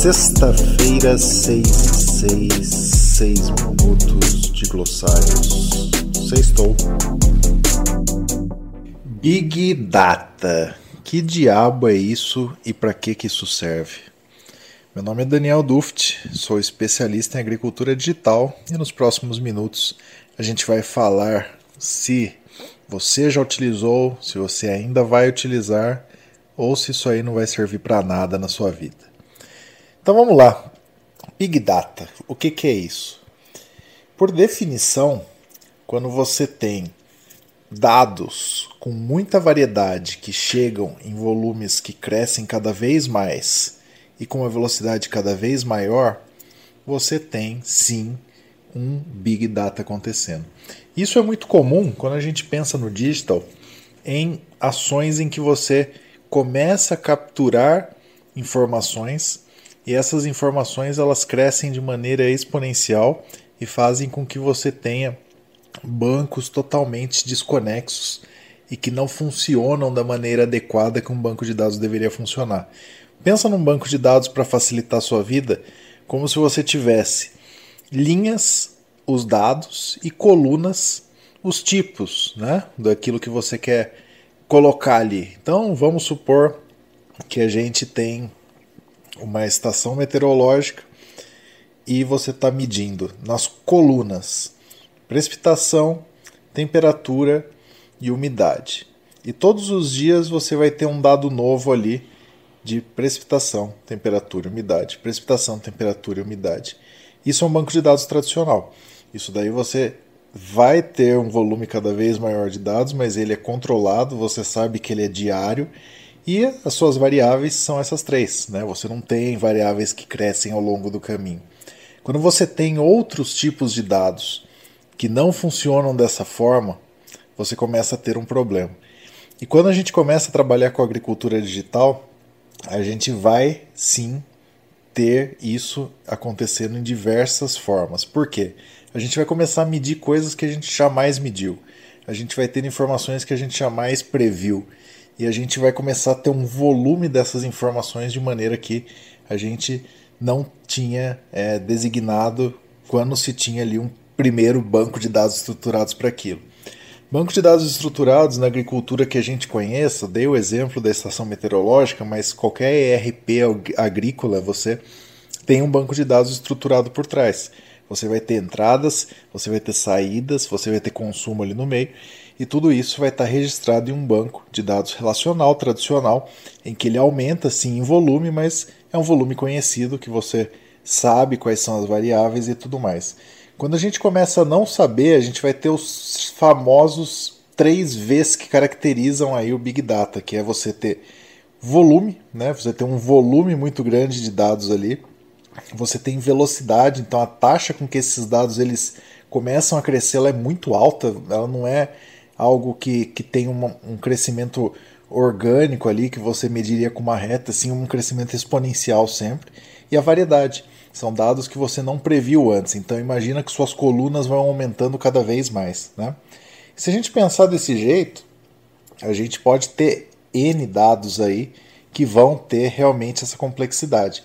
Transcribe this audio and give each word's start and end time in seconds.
Sexta-feira, 0.00 1.18
6 1.18 1.66
6, 1.66 2.54
6 2.64 3.50
minutos 3.50 4.50
de 4.50 4.64
glossários. 4.64 5.90
Sextou. 6.26 6.74
Big 9.04 9.74
Data. 9.74 10.74
Que 11.04 11.20
diabo 11.20 11.86
é 11.86 11.92
isso 11.92 12.50
e 12.64 12.72
para 12.72 12.94
que 12.94 13.14
que 13.14 13.26
isso 13.26 13.44
serve? 13.46 13.98
Meu 14.94 15.04
nome 15.04 15.20
é 15.20 15.26
Daniel 15.26 15.62
Duft, 15.62 16.30
sou 16.32 16.58
especialista 16.58 17.36
em 17.36 17.42
agricultura 17.42 17.94
digital 17.94 18.58
e 18.70 18.78
nos 18.78 18.90
próximos 18.90 19.38
minutos 19.38 19.98
a 20.38 20.42
gente 20.42 20.66
vai 20.66 20.80
falar 20.80 21.58
se 21.78 22.32
você 22.88 23.28
já 23.28 23.42
utilizou, 23.42 24.16
se 24.22 24.38
você 24.38 24.70
ainda 24.70 25.04
vai 25.04 25.28
utilizar 25.28 26.06
ou 26.56 26.74
se 26.74 26.90
isso 26.90 27.06
aí 27.06 27.22
não 27.22 27.34
vai 27.34 27.46
servir 27.46 27.80
para 27.80 28.02
nada 28.02 28.38
na 28.38 28.48
sua 28.48 28.70
vida. 28.70 29.09
Então 30.02 30.14
vamos 30.14 30.34
lá. 30.34 30.72
Big 31.38 31.60
Data. 31.60 32.08
O 32.26 32.34
que, 32.34 32.50
que 32.50 32.66
é 32.66 32.72
isso? 32.72 33.20
Por 34.16 34.32
definição, 34.32 35.24
quando 35.86 36.08
você 36.08 36.46
tem 36.46 36.90
dados 37.70 38.70
com 38.80 38.90
muita 38.90 39.38
variedade 39.38 40.16
que 40.16 40.32
chegam 40.32 40.96
em 41.04 41.14
volumes 41.14 41.80
que 41.80 41.92
crescem 41.92 42.46
cada 42.46 42.72
vez 42.72 43.06
mais 43.06 43.78
e 44.18 44.24
com 44.24 44.40
uma 44.40 44.48
velocidade 44.48 45.10
cada 45.10 45.36
vez 45.36 45.64
maior, 45.64 46.20
você 46.86 47.18
tem 47.18 47.60
sim 47.62 48.18
um 48.74 49.02
Big 49.04 49.46
Data 49.48 49.82
acontecendo. 49.82 50.46
Isso 50.96 51.18
é 51.18 51.22
muito 51.22 51.46
comum 51.46 51.92
quando 51.92 52.14
a 52.14 52.20
gente 52.20 52.44
pensa 52.44 52.78
no 52.78 52.90
digital 52.90 53.44
em 54.02 54.40
ações 54.58 55.20
em 55.20 55.28
que 55.28 55.40
você 55.40 55.90
começa 56.30 56.94
a 56.94 56.96
capturar 56.96 57.94
informações 58.34 59.49
e 59.86 59.94
essas 59.94 60.26
informações 60.26 60.98
elas 60.98 61.24
crescem 61.24 61.72
de 61.72 61.80
maneira 61.80 62.28
exponencial 62.28 63.24
e 63.60 63.66
fazem 63.66 64.08
com 64.08 64.26
que 64.26 64.38
você 64.38 64.70
tenha 64.70 65.16
bancos 65.82 66.48
totalmente 66.48 67.26
desconexos 67.26 68.22
e 68.70 68.76
que 68.76 68.90
não 68.90 69.08
funcionam 69.08 69.92
da 69.92 70.04
maneira 70.04 70.44
adequada 70.44 71.00
que 71.00 71.10
um 71.10 71.20
banco 71.20 71.44
de 71.44 71.54
dados 71.54 71.78
deveria 71.78 72.10
funcionar. 72.10 72.68
Pensa 73.22 73.48
num 73.48 73.62
banco 73.62 73.88
de 73.88 73.98
dados 73.98 74.28
para 74.28 74.44
facilitar 74.44 74.98
a 74.98 75.02
sua 75.02 75.22
vida, 75.22 75.60
como 76.06 76.28
se 76.28 76.36
você 76.38 76.62
tivesse 76.62 77.32
linhas, 77.90 78.78
os 79.06 79.24
dados 79.24 79.98
e 80.02 80.10
colunas, 80.10 81.08
os 81.42 81.62
tipos, 81.62 82.34
né, 82.36 82.64
daquilo 82.78 83.18
que 83.18 83.28
você 83.28 83.58
quer 83.58 83.96
colocar 84.46 84.96
ali. 84.96 85.36
Então, 85.42 85.74
vamos 85.74 86.04
supor 86.04 86.60
que 87.28 87.40
a 87.40 87.48
gente 87.48 87.84
tem 87.84 88.30
uma 89.20 89.46
estação 89.46 89.94
meteorológica 89.94 90.82
e 91.86 92.04
você 92.04 92.30
está 92.30 92.50
medindo 92.50 93.10
nas 93.26 93.46
colunas 93.46 94.54
precipitação, 95.08 96.04
temperatura 96.54 97.48
e 98.00 98.10
umidade. 98.10 98.86
E 99.24 99.32
todos 99.32 99.70
os 99.70 99.92
dias 99.92 100.28
você 100.28 100.54
vai 100.54 100.70
ter 100.70 100.86
um 100.86 101.00
dado 101.00 101.30
novo 101.30 101.72
ali 101.72 102.06
de 102.62 102.80
precipitação, 102.80 103.74
temperatura 103.84 104.46
e 104.48 104.50
umidade. 104.50 104.98
Precipitação, 104.98 105.58
temperatura 105.58 106.20
e 106.20 106.22
umidade. 106.22 106.76
Isso 107.24 107.44
é 107.44 107.48
um 107.48 107.50
banco 107.50 107.72
de 107.72 107.82
dados 107.82 108.06
tradicional. 108.06 108.72
Isso 109.12 109.32
daí 109.32 109.50
você 109.50 109.96
vai 110.32 110.82
ter 110.82 111.18
um 111.18 111.28
volume 111.28 111.66
cada 111.66 111.92
vez 111.92 112.18
maior 112.18 112.48
de 112.48 112.58
dados, 112.58 112.92
mas 112.92 113.16
ele 113.16 113.32
é 113.32 113.36
controlado, 113.36 114.16
você 114.16 114.44
sabe 114.44 114.78
que 114.78 114.92
ele 114.92 115.04
é 115.04 115.08
diário 115.08 115.68
e 116.26 116.44
as 116.64 116.74
suas 116.74 116.96
variáveis 116.96 117.54
são 117.54 117.80
essas 117.80 118.02
três, 118.02 118.48
né? 118.48 118.64
Você 118.64 118.88
não 118.88 119.00
tem 119.00 119.36
variáveis 119.36 119.92
que 119.92 120.06
crescem 120.06 120.52
ao 120.52 120.60
longo 120.60 120.90
do 120.90 121.00
caminho. 121.00 121.42
Quando 122.02 122.18
você 122.18 122.46
tem 122.46 122.78
outros 122.78 123.34
tipos 123.34 123.72
de 123.72 123.82
dados 123.82 124.46
que 124.96 125.08
não 125.08 125.32
funcionam 125.32 125.94
dessa 125.94 126.24
forma, 126.24 126.78
você 127.36 127.56
começa 127.56 127.94
a 127.94 127.98
ter 127.98 128.18
um 128.18 128.24
problema. 128.24 128.70
E 129.40 129.46
quando 129.46 129.68
a 129.68 129.72
gente 129.72 129.92
começa 129.92 130.28
a 130.28 130.32
trabalhar 130.32 130.70
com 130.70 130.82
agricultura 130.82 131.40
digital, 131.40 132.08
a 132.66 132.82
gente 132.82 133.10
vai 133.10 133.62
sim 133.74 134.22
ter 134.92 135.38
isso 135.40 135.90
acontecendo 136.06 136.76
em 136.76 136.82
diversas 136.82 137.56
formas. 137.56 138.04
Por 138.04 138.28
quê? 138.28 138.54
A 138.92 138.98
gente 138.98 139.16
vai 139.16 139.24
começar 139.24 139.62
a 139.62 139.66
medir 139.66 139.96
coisas 139.96 140.34
que 140.34 140.44
a 140.44 140.48
gente 140.48 140.70
jamais 140.70 141.18
mediu. 141.18 141.58
A 142.06 142.12
gente 142.12 142.36
vai 142.36 142.48
ter 142.48 142.64
informações 142.64 143.24
que 143.24 143.32
a 143.32 143.36
gente 143.36 143.56
jamais 143.56 144.02
previu 144.02 144.66
e 145.20 145.26
a 145.26 145.30
gente 145.30 145.58
vai 145.58 145.70
começar 145.70 146.12
a 146.12 146.14
ter 146.14 146.30
um 146.30 146.46
volume 146.46 147.06
dessas 147.06 147.44
informações 147.44 148.10
de 148.10 148.18
maneira 148.18 148.56
que 148.56 148.86
a 149.28 149.36
gente 149.36 149.84
não 150.18 150.46
tinha 150.66 151.20
é, 151.30 151.58
designado 151.58 152.54
quando 152.88 153.14
se 153.14 153.34
tinha 153.34 153.62
ali 153.62 153.78
um 153.78 153.90
primeiro 154.16 154.62
banco 154.62 154.98
de 154.98 155.10
dados 155.10 155.36
estruturados 155.36 155.92
para 155.92 156.08
aquilo. 156.08 156.40
Banco 157.12 157.34
de 157.34 157.42
dados 157.42 157.70
estruturados 157.70 158.38
na 158.38 158.46
agricultura 158.46 159.04
que 159.04 159.18
a 159.18 159.22
gente 159.22 159.46
conheça, 159.46 160.08
dei 160.08 160.26
o 160.26 160.34
exemplo 160.34 160.80
da 160.80 160.90
estação 160.90 161.26
meteorológica, 161.26 162.02
mas 162.02 162.32
qualquer 162.32 162.72
ERP 162.72 163.74
agrícola 163.76 164.40
você 164.40 164.78
tem 165.44 165.60
um 165.60 165.70
banco 165.70 165.94
de 165.94 166.04
dados 166.04 166.32
estruturado 166.32 166.90
por 166.90 167.04
trás. 167.04 167.50
Você 167.90 168.08
vai 168.08 168.20
ter 168.20 168.36
entradas, 168.36 169.08
você 169.32 169.50
vai 169.50 169.60
ter 169.60 169.74
saídas, 169.74 170.46
você 170.46 170.70
vai 170.70 170.80
ter 170.80 170.90
consumo 170.90 171.42
ali 171.42 171.52
no 171.52 171.66
meio, 171.66 171.88
e 172.38 172.46
tudo 172.46 172.72
isso 172.72 173.00
vai 173.00 173.10
estar 173.10 173.24
registrado 173.24 173.90
em 173.90 173.92
um 173.92 174.06
banco 174.06 174.42
de 174.50 174.62
dados 174.62 174.94
relacional 174.94 175.54
tradicional, 175.56 176.30
em 176.64 176.74
que 176.74 176.88
ele 176.88 176.96
aumenta 176.96 177.50
sim 177.50 177.78
em 177.78 177.82
volume, 177.82 178.30
mas 178.30 178.68
é 178.92 178.96
um 178.96 179.02
volume 179.02 179.34
conhecido 179.34 179.98
que 179.98 180.08
você 180.08 180.50
sabe 180.84 181.36
quais 181.36 181.60
são 181.60 181.78
as 181.78 181.86
variáveis 181.86 182.48
e 182.48 182.54
tudo 182.54 182.78
mais. 182.78 183.16
Quando 183.58 183.74
a 183.74 183.78
gente 183.78 184.00
começa 184.00 184.40
a 184.40 184.44
não 184.44 184.64
saber, 184.64 185.16
a 185.16 185.20
gente 185.20 185.42
vai 185.42 185.52
ter 185.52 185.68
os 185.68 186.32
famosos 186.36 187.40
três 187.56 187.94
Vs 187.94 188.36
que 188.36 188.48
caracterizam 188.48 189.34
aí 189.34 189.52
o 189.52 189.58
Big 189.58 189.82
Data, 189.82 190.22
que 190.22 190.36
é 190.36 190.42
você 190.42 190.72
ter 190.72 191.02
volume, 191.60 192.18
né? 192.32 192.54
Você 192.54 192.72
ter 192.72 192.84
um 192.84 192.96
volume 192.96 193.54
muito 193.54 193.84
grande 193.84 194.22
de 194.22 194.30
dados 194.30 194.70
ali. 194.70 195.02
Você 195.74 195.98
tem 195.98 196.18
velocidade, 196.18 197.00
então 197.00 197.20
a 197.20 197.26
taxa 197.26 197.74
com 197.74 197.86
que 197.86 197.98
esses 197.98 198.26
dados 198.26 198.58
eles 198.58 198.96
começam 199.28 199.78
a 199.78 199.82
crescer 199.82 200.18
ela 200.18 200.28
é 200.28 200.32
muito 200.32 200.74
alta, 200.74 201.14
ela 201.28 201.46
não 201.46 201.66
é 201.66 201.90
algo 202.36 202.74
que, 202.74 203.06
que 203.06 203.22
tem 203.22 203.48
uma, 203.48 203.76
um 203.86 203.96
crescimento 203.96 204.72
orgânico 205.10 205.88
ali, 205.88 206.08
que 206.08 206.20
você 206.20 206.48
mediria 206.48 206.88
com 206.88 207.00
uma 207.00 207.16
reta, 207.16 207.50
assim, 207.50 207.70
um 207.70 207.84
crescimento 207.84 208.34
exponencial 208.34 209.06
sempre. 209.08 209.50
E 209.90 209.96
a 209.96 210.00
variedade. 210.00 210.64
São 210.92 211.12
dados 211.12 211.46
que 211.46 211.56
você 211.56 211.82
não 211.82 211.98
previu 211.98 212.50
antes. 212.50 212.74
Então 212.74 212.98
imagina 212.98 213.42
que 213.42 213.52
suas 213.52 213.72
colunas 213.72 214.26
vão 214.26 214.38
aumentando 214.38 214.98
cada 214.98 215.22
vez 215.22 215.48
mais. 215.48 215.92
Né? 215.96 216.14
Se 216.74 216.90
a 216.90 216.92
gente 216.92 217.12
pensar 217.12 217.46
desse 217.46 217.76
jeito, 217.76 218.24
a 219.00 219.12
gente 219.12 219.38
pode 219.38 219.68
ter 219.70 220.10
N 220.34 220.66
dados 220.66 221.20
aí 221.20 221.52
que 221.92 222.04
vão 222.04 222.36
ter 222.36 222.68
realmente 222.68 223.22
essa 223.22 223.36
complexidade. 223.36 224.22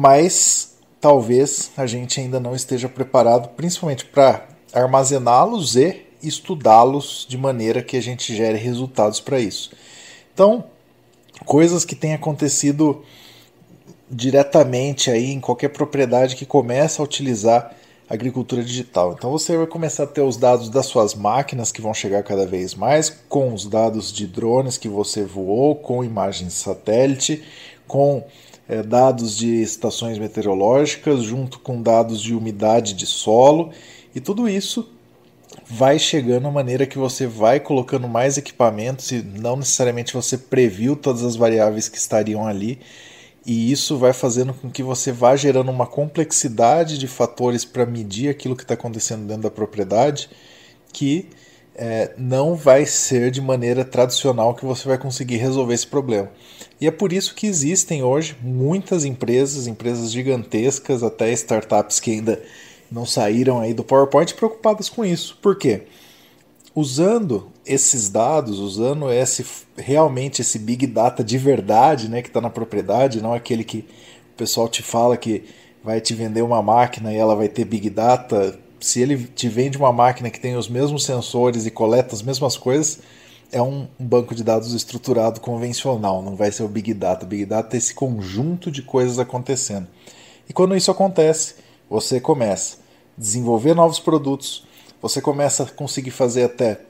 Mas 0.00 0.76
talvez 0.98 1.72
a 1.76 1.86
gente 1.86 2.18
ainda 2.18 2.40
não 2.40 2.54
esteja 2.54 2.88
preparado, 2.88 3.50
principalmente 3.50 4.06
para 4.06 4.48
armazená-los 4.72 5.76
e 5.76 6.06
estudá-los 6.22 7.26
de 7.28 7.36
maneira 7.36 7.82
que 7.82 7.98
a 7.98 8.00
gente 8.00 8.34
gere 8.34 8.56
resultados 8.56 9.20
para 9.20 9.38
isso. 9.38 9.72
Então, 10.32 10.64
coisas 11.44 11.84
que 11.84 11.94
têm 11.94 12.14
acontecido 12.14 13.04
diretamente 14.10 15.10
aí 15.10 15.32
em 15.32 15.38
qualquer 15.38 15.68
propriedade 15.68 16.34
que 16.34 16.46
começa 16.46 17.02
a 17.02 17.04
utilizar 17.04 17.76
agricultura 18.10 18.64
digital. 18.64 19.14
Então 19.16 19.30
você 19.30 19.56
vai 19.56 19.68
começar 19.68 20.02
a 20.02 20.06
ter 20.06 20.20
os 20.20 20.36
dados 20.36 20.68
das 20.68 20.86
suas 20.86 21.14
máquinas 21.14 21.70
que 21.70 21.80
vão 21.80 21.94
chegar 21.94 22.24
cada 22.24 22.44
vez 22.44 22.74
mais, 22.74 23.08
com 23.28 23.54
os 23.54 23.66
dados 23.66 24.12
de 24.12 24.26
drones 24.26 24.76
que 24.76 24.88
você 24.88 25.22
voou, 25.24 25.76
com 25.76 26.02
imagens 26.02 26.54
satélite, 26.54 27.44
com 27.86 28.24
é, 28.68 28.82
dados 28.82 29.36
de 29.36 29.62
estações 29.62 30.18
meteorológicas, 30.18 31.22
junto 31.22 31.60
com 31.60 31.80
dados 31.80 32.20
de 32.20 32.34
umidade 32.34 32.94
de 32.94 33.06
solo, 33.06 33.70
e 34.12 34.20
tudo 34.20 34.48
isso 34.48 34.88
vai 35.64 35.96
chegando 35.96 36.48
a 36.48 36.50
maneira 36.50 36.86
que 36.86 36.98
você 36.98 37.28
vai 37.28 37.60
colocando 37.60 38.08
mais 38.08 38.36
equipamentos 38.36 39.12
e 39.12 39.22
não 39.22 39.56
necessariamente 39.56 40.12
você 40.12 40.36
previu 40.36 40.96
todas 40.96 41.22
as 41.22 41.36
variáveis 41.36 41.88
que 41.88 41.96
estariam 41.96 42.44
ali. 42.44 42.80
E 43.44 43.72
isso 43.72 43.96
vai 43.96 44.12
fazendo 44.12 44.52
com 44.52 44.70
que 44.70 44.82
você 44.82 45.10
vá 45.10 45.34
gerando 45.34 45.70
uma 45.70 45.86
complexidade 45.86 46.98
de 46.98 47.08
fatores 47.08 47.64
para 47.64 47.86
medir 47.86 48.28
aquilo 48.28 48.54
que 48.54 48.62
está 48.62 48.74
acontecendo 48.74 49.26
dentro 49.26 49.42
da 49.42 49.50
propriedade 49.50 50.28
que 50.92 51.28
é, 51.74 52.12
não 52.18 52.54
vai 52.54 52.84
ser 52.84 53.30
de 53.30 53.40
maneira 53.40 53.84
tradicional 53.84 54.54
que 54.54 54.64
você 54.64 54.86
vai 54.86 54.98
conseguir 54.98 55.36
resolver 55.36 55.74
esse 55.74 55.86
problema. 55.86 56.30
E 56.80 56.86
é 56.86 56.90
por 56.90 57.12
isso 57.12 57.34
que 57.34 57.46
existem 57.46 58.02
hoje 58.02 58.36
muitas 58.42 59.04
empresas, 59.04 59.66
empresas 59.66 60.10
gigantescas, 60.12 61.02
até 61.02 61.32
startups 61.32 62.00
que 62.00 62.10
ainda 62.10 62.42
não 62.90 63.06
saíram 63.06 63.60
aí 63.60 63.72
do 63.72 63.84
PowerPoint 63.84 64.34
preocupadas 64.34 64.88
com 64.88 65.04
isso. 65.04 65.38
Por 65.40 65.56
quê? 65.56 65.82
Usando 66.74 67.50
esses 67.66 68.08
dados, 68.08 68.58
usando 68.58 69.10
esse 69.10 69.44
realmente 69.76 70.40
esse 70.40 70.58
big 70.58 70.86
data 70.86 71.22
de 71.24 71.36
verdade, 71.36 72.08
né, 72.08 72.22
que 72.22 72.28
está 72.28 72.40
na 72.40 72.50
propriedade, 72.50 73.20
não 73.20 73.32
aquele 73.32 73.64
que 73.64 73.84
pessoal 74.40 74.70
te 74.70 74.82
fala 74.82 75.18
que 75.18 75.44
vai 75.84 76.00
te 76.00 76.14
vender 76.14 76.40
uma 76.40 76.62
máquina 76.62 77.12
e 77.12 77.16
ela 77.16 77.36
vai 77.36 77.46
ter 77.46 77.66
Big 77.66 77.90
Data, 77.90 78.58
se 78.80 79.02
ele 79.02 79.24
te 79.24 79.50
vende 79.50 79.76
uma 79.76 79.92
máquina 79.92 80.30
que 80.30 80.40
tem 80.40 80.56
os 80.56 80.66
mesmos 80.66 81.04
sensores 81.04 81.66
e 81.66 81.70
coleta 81.70 82.14
as 82.14 82.22
mesmas 82.22 82.56
coisas, 82.56 83.00
é 83.52 83.60
um 83.60 83.86
banco 83.98 84.34
de 84.34 84.42
dados 84.42 84.72
estruturado 84.72 85.40
convencional, 85.40 86.22
não 86.22 86.36
vai 86.36 86.50
ser 86.50 86.62
o 86.62 86.68
Big 86.68 86.94
Data. 86.94 87.26
O 87.26 87.28
Big 87.28 87.44
Data 87.44 87.76
é 87.76 87.78
esse 87.78 87.92
conjunto 87.92 88.70
de 88.70 88.80
coisas 88.80 89.18
acontecendo. 89.18 89.86
E 90.48 90.52
quando 90.54 90.74
isso 90.74 90.90
acontece, 90.90 91.56
você 91.88 92.18
começa 92.18 92.76
a 92.76 93.20
desenvolver 93.20 93.74
novos 93.74 93.98
produtos, 93.98 94.64
você 95.00 95.20
começa 95.20 95.62
a 95.62 95.66
conseguir 95.66 96.10
fazer 96.10 96.44
até 96.44 96.80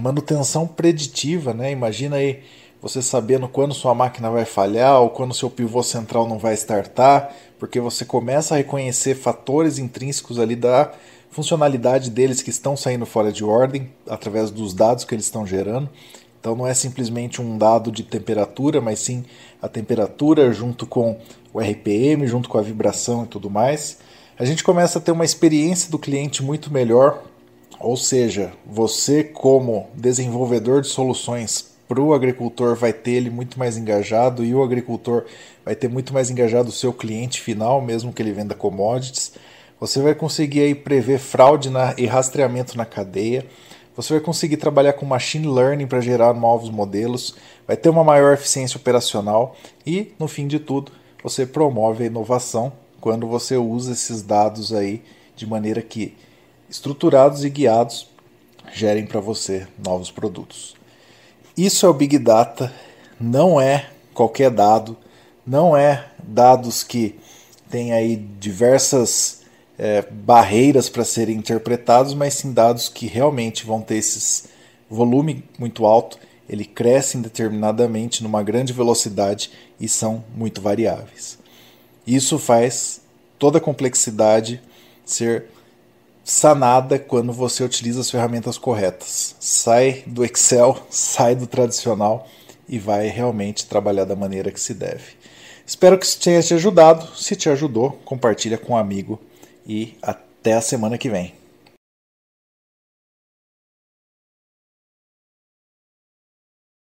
manutenção 0.00 0.66
preditiva, 0.66 1.54
né? 1.54 1.70
Imagina 1.70 2.16
aí 2.16 2.42
você 2.80 3.00
sabendo 3.00 3.48
quando 3.48 3.74
sua 3.74 3.94
máquina 3.94 4.30
vai 4.30 4.44
falhar 4.44 5.00
ou 5.00 5.10
quando 5.10 5.34
seu 5.34 5.48
pivô 5.48 5.82
central 5.82 6.28
não 6.28 6.38
vai 6.38 6.54
startar, 6.54 7.34
porque 7.58 7.80
você 7.80 8.04
começa 8.04 8.54
a 8.54 8.58
reconhecer 8.58 9.14
fatores 9.14 9.78
intrínsecos 9.78 10.38
ali 10.38 10.54
da 10.54 10.92
funcionalidade 11.30 12.10
deles 12.10 12.42
que 12.42 12.50
estão 12.50 12.76
saindo 12.76 13.04
fora 13.04 13.32
de 13.32 13.44
ordem 13.44 13.90
através 14.08 14.50
dos 14.50 14.72
dados 14.72 15.04
que 15.04 15.14
eles 15.14 15.24
estão 15.24 15.46
gerando. 15.46 15.88
Então 16.38 16.54
não 16.54 16.66
é 16.66 16.74
simplesmente 16.74 17.42
um 17.42 17.58
dado 17.58 17.90
de 17.90 18.02
temperatura, 18.02 18.80
mas 18.80 19.00
sim 19.00 19.24
a 19.60 19.68
temperatura 19.68 20.52
junto 20.52 20.86
com 20.86 21.18
o 21.52 21.60
RPM, 21.60 22.26
junto 22.26 22.48
com 22.48 22.56
a 22.56 22.62
vibração 22.62 23.24
e 23.24 23.26
tudo 23.26 23.50
mais. 23.50 23.98
A 24.38 24.44
gente 24.44 24.62
começa 24.62 24.98
a 24.98 25.02
ter 25.02 25.10
uma 25.10 25.24
experiência 25.24 25.90
do 25.90 25.98
cliente 25.98 26.42
muito 26.42 26.72
melhor, 26.72 27.24
ou 27.80 27.96
seja, 27.96 28.52
você 28.64 29.22
como 29.22 29.88
desenvolvedor 29.94 30.82
de 30.82 30.88
soluções 30.88 31.76
para 31.88 32.00
o 32.00 32.14
agricultor 32.14 32.74
vai 32.74 32.92
ter 32.92 33.12
ele 33.12 33.30
muito 33.30 33.58
mais 33.58 33.76
engajado 33.76 34.44
e 34.44 34.54
o 34.54 34.62
agricultor 34.62 35.24
vai 35.64 35.74
ter 35.74 35.88
muito 35.88 36.12
mais 36.12 36.30
engajado 36.30 36.68
o 36.68 36.72
seu 36.72 36.92
cliente 36.92 37.40
final, 37.40 37.80
mesmo 37.80 38.12
que 38.12 38.22
ele 38.22 38.32
venda 38.32 38.54
commodities. 38.54 39.32
Você 39.78 40.00
vai 40.00 40.14
conseguir 40.14 40.60
aí 40.60 40.74
prever 40.74 41.18
fraude 41.18 41.70
na, 41.70 41.94
e 41.96 42.06
rastreamento 42.06 42.76
na 42.76 42.84
cadeia. 42.84 43.46
Você 43.94 44.14
vai 44.14 44.22
conseguir 44.22 44.56
trabalhar 44.56 44.94
com 44.94 45.06
machine 45.06 45.46
learning 45.46 45.86
para 45.86 46.00
gerar 46.00 46.34
novos 46.34 46.70
modelos, 46.70 47.36
vai 47.66 47.76
ter 47.76 47.88
uma 47.88 48.04
maior 48.04 48.34
eficiência 48.34 48.76
operacional 48.76 49.56
e, 49.86 50.12
no 50.18 50.28
fim 50.28 50.46
de 50.46 50.58
tudo, 50.58 50.92
você 51.22 51.46
promove 51.46 52.04
a 52.04 52.06
inovação 52.06 52.72
quando 53.00 53.26
você 53.26 53.56
usa 53.56 53.92
esses 53.92 54.22
dados 54.22 54.72
aí 54.72 55.02
de 55.34 55.46
maneira 55.46 55.80
que 55.80 56.14
estruturados 56.68 57.44
e 57.44 57.50
guiados 57.50 58.08
gerem 58.72 59.06
para 59.06 59.20
você 59.20 59.66
novos 59.84 60.10
produtos. 60.10 60.74
Isso 61.56 61.86
é 61.86 61.88
o 61.88 61.94
Big 61.94 62.18
Data, 62.18 62.72
não 63.20 63.60
é 63.60 63.88
qualquer 64.12 64.50
dado, 64.50 64.96
não 65.46 65.76
é 65.76 66.06
dados 66.22 66.82
que 66.82 67.18
têm 67.70 67.92
aí 67.92 68.16
diversas 68.16 69.42
é, 69.78 70.02
barreiras 70.02 70.88
para 70.88 71.04
serem 71.04 71.36
interpretados, 71.36 72.14
mas 72.14 72.34
sim 72.34 72.52
dados 72.52 72.88
que 72.88 73.06
realmente 73.06 73.64
vão 73.64 73.80
ter 73.80 73.96
esse 73.96 74.48
volume 74.88 75.44
muito 75.58 75.84
alto, 75.86 76.18
ele 76.48 76.64
cresce 76.64 77.16
indeterminadamente 77.16 78.22
numa 78.22 78.42
grande 78.42 78.72
velocidade 78.72 79.50
e 79.80 79.88
são 79.88 80.24
muito 80.34 80.60
variáveis. 80.60 81.38
Isso 82.06 82.38
faz 82.38 83.00
toda 83.38 83.58
a 83.58 83.60
complexidade 83.60 84.62
ser 85.04 85.46
sanada 86.26 86.98
quando 86.98 87.32
você 87.32 87.62
utiliza 87.62 88.00
as 88.00 88.10
ferramentas 88.10 88.58
corretas. 88.58 89.36
Sai 89.38 90.02
do 90.04 90.24
Excel, 90.24 90.76
sai 90.90 91.36
do 91.36 91.46
tradicional 91.46 92.26
e 92.68 92.80
vai 92.80 93.06
realmente 93.06 93.66
trabalhar 93.66 94.04
da 94.04 94.16
maneira 94.16 94.50
que 94.50 94.60
se 94.60 94.74
deve. 94.74 95.14
Espero 95.64 95.96
que 95.96 96.04
isso 96.04 96.18
tenha 96.18 96.42
te 96.42 96.52
ajudado. 96.52 97.16
Se 97.16 97.36
te 97.36 97.48
ajudou, 97.48 97.92
compartilha 98.04 98.58
com 98.58 98.72
um 98.72 98.76
amigo 98.76 99.20
e 99.64 99.96
até 100.02 100.54
a 100.54 100.60
semana 100.60 100.98
que 100.98 101.08
vem. 101.08 101.32